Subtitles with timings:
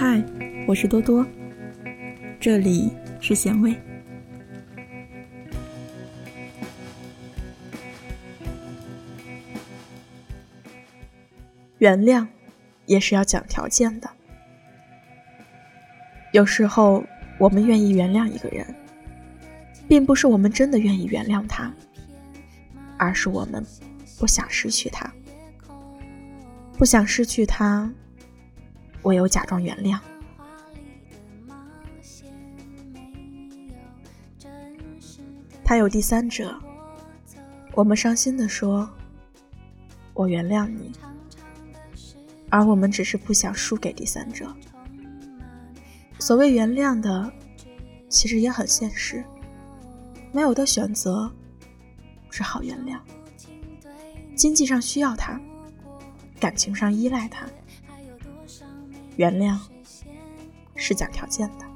[0.00, 0.24] 嗨，
[0.68, 1.26] 我是多多，
[2.38, 2.88] 这里
[3.20, 3.74] 是咸味。
[11.78, 12.24] 原谅
[12.86, 14.08] 也是要讲条件的。
[16.30, 17.02] 有时候，
[17.36, 18.72] 我们愿意原谅一个人，
[19.88, 21.74] 并不是我们真的愿意原谅他，
[22.96, 23.66] 而是我们
[24.16, 25.12] 不想失去他。
[26.74, 27.92] 不想失去他，
[29.02, 29.98] 唯有假装原谅。
[35.64, 36.58] 他有第三者，
[37.74, 38.88] 我们伤心的说
[40.14, 40.92] ：“我原谅你。”
[42.50, 44.50] 而我们只是不想输给第三者。
[46.18, 47.30] 所谓原谅的，
[48.08, 49.22] 其实也很现实，
[50.32, 51.30] 没有的选择，
[52.30, 52.98] 只好原谅。
[54.34, 55.38] 经济上需要他。
[56.40, 57.46] 感情上依赖他，
[59.18, 59.58] 原谅
[60.76, 61.66] 是讲条件的。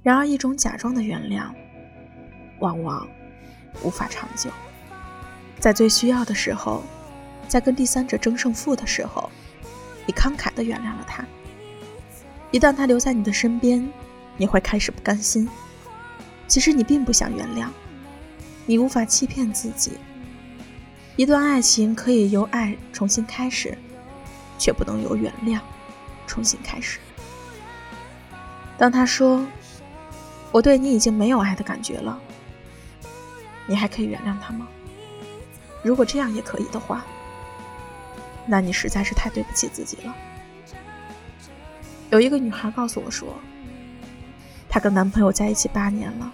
[0.00, 1.52] 然而，一种假装的原谅，
[2.60, 3.06] 往往
[3.82, 4.48] 无法长久。
[5.58, 6.84] 在最需要的时候，
[7.48, 9.28] 在跟第三者争胜负的时候，
[10.06, 11.24] 你慷慨的原谅了他。
[12.52, 13.86] 一旦他留在你的身边，
[14.36, 15.48] 你会开始不甘心。
[16.46, 17.66] 其实你并不想原谅，
[18.66, 19.98] 你无法欺骗自己。
[21.16, 23.76] 一段爱情可以由爱重新开始，
[24.60, 25.58] 却不能由原谅
[26.28, 27.00] 重新开始。
[28.76, 29.44] 当他说
[30.52, 32.20] ：“我对你已经没有爱的感觉了”，
[33.66, 34.68] 你还可以原谅他吗？
[35.82, 37.04] 如果这样也可以的话，
[38.46, 40.14] 那你实在是太对不起自己了。
[42.10, 43.34] 有一个女孩告诉我说，
[44.68, 46.32] 她跟男朋友在一起八年了，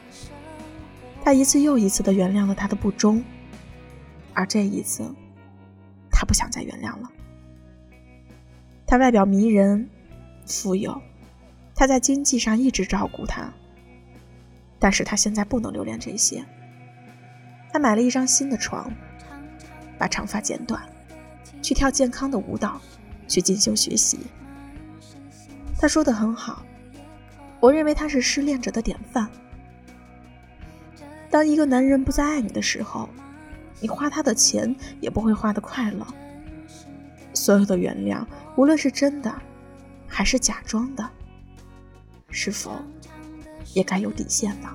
[1.25, 3.25] 她一次又一次的原谅了他的不忠。
[4.35, 5.13] 而这一次，
[6.11, 7.11] 她不想再原谅了。
[8.87, 9.89] 他外表迷人，
[10.47, 11.01] 富有，
[11.75, 13.53] 他在经济上一直照顾他。
[14.79, 16.45] 但是他现在不能留恋这些。
[17.73, 18.93] 他买了一张新的床，
[19.99, 20.83] 把长发剪短，
[21.63, 22.81] 去跳健康的舞蹈，
[23.27, 24.19] 去进修学习。
[25.81, 26.65] 他说的很好，
[27.61, 29.29] 我认为他是失恋者的典范。
[31.31, 33.09] 当一个男人不再爱你的时候。
[33.81, 36.07] 你花他的钱也不会花的快乐。
[37.35, 38.25] 所有的原谅，
[38.57, 39.35] 无论是真的，
[40.07, 41.09] 还是假装的，
[42.31, 42.73] 是否
[43.75, 44.69] 也该有底线呢？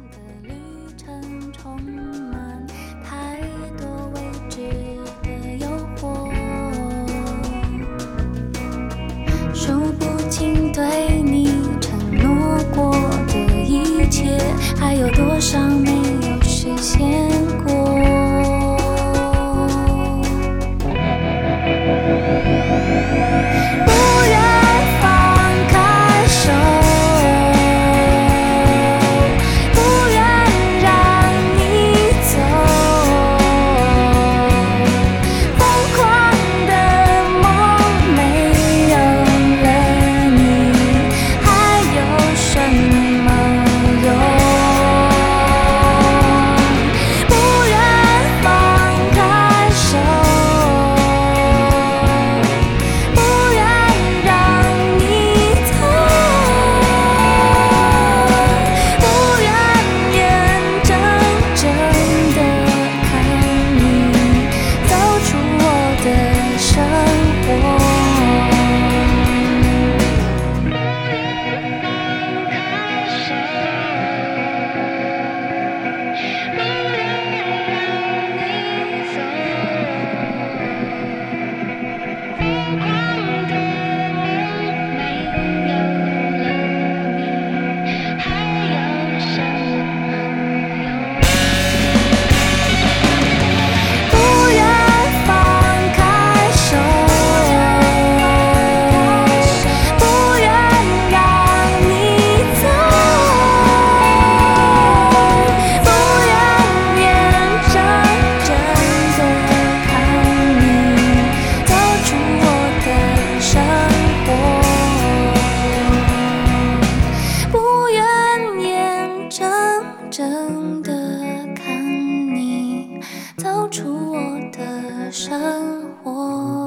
[123.80, 125.40] 出我的生
[126.04, 126.59] 活。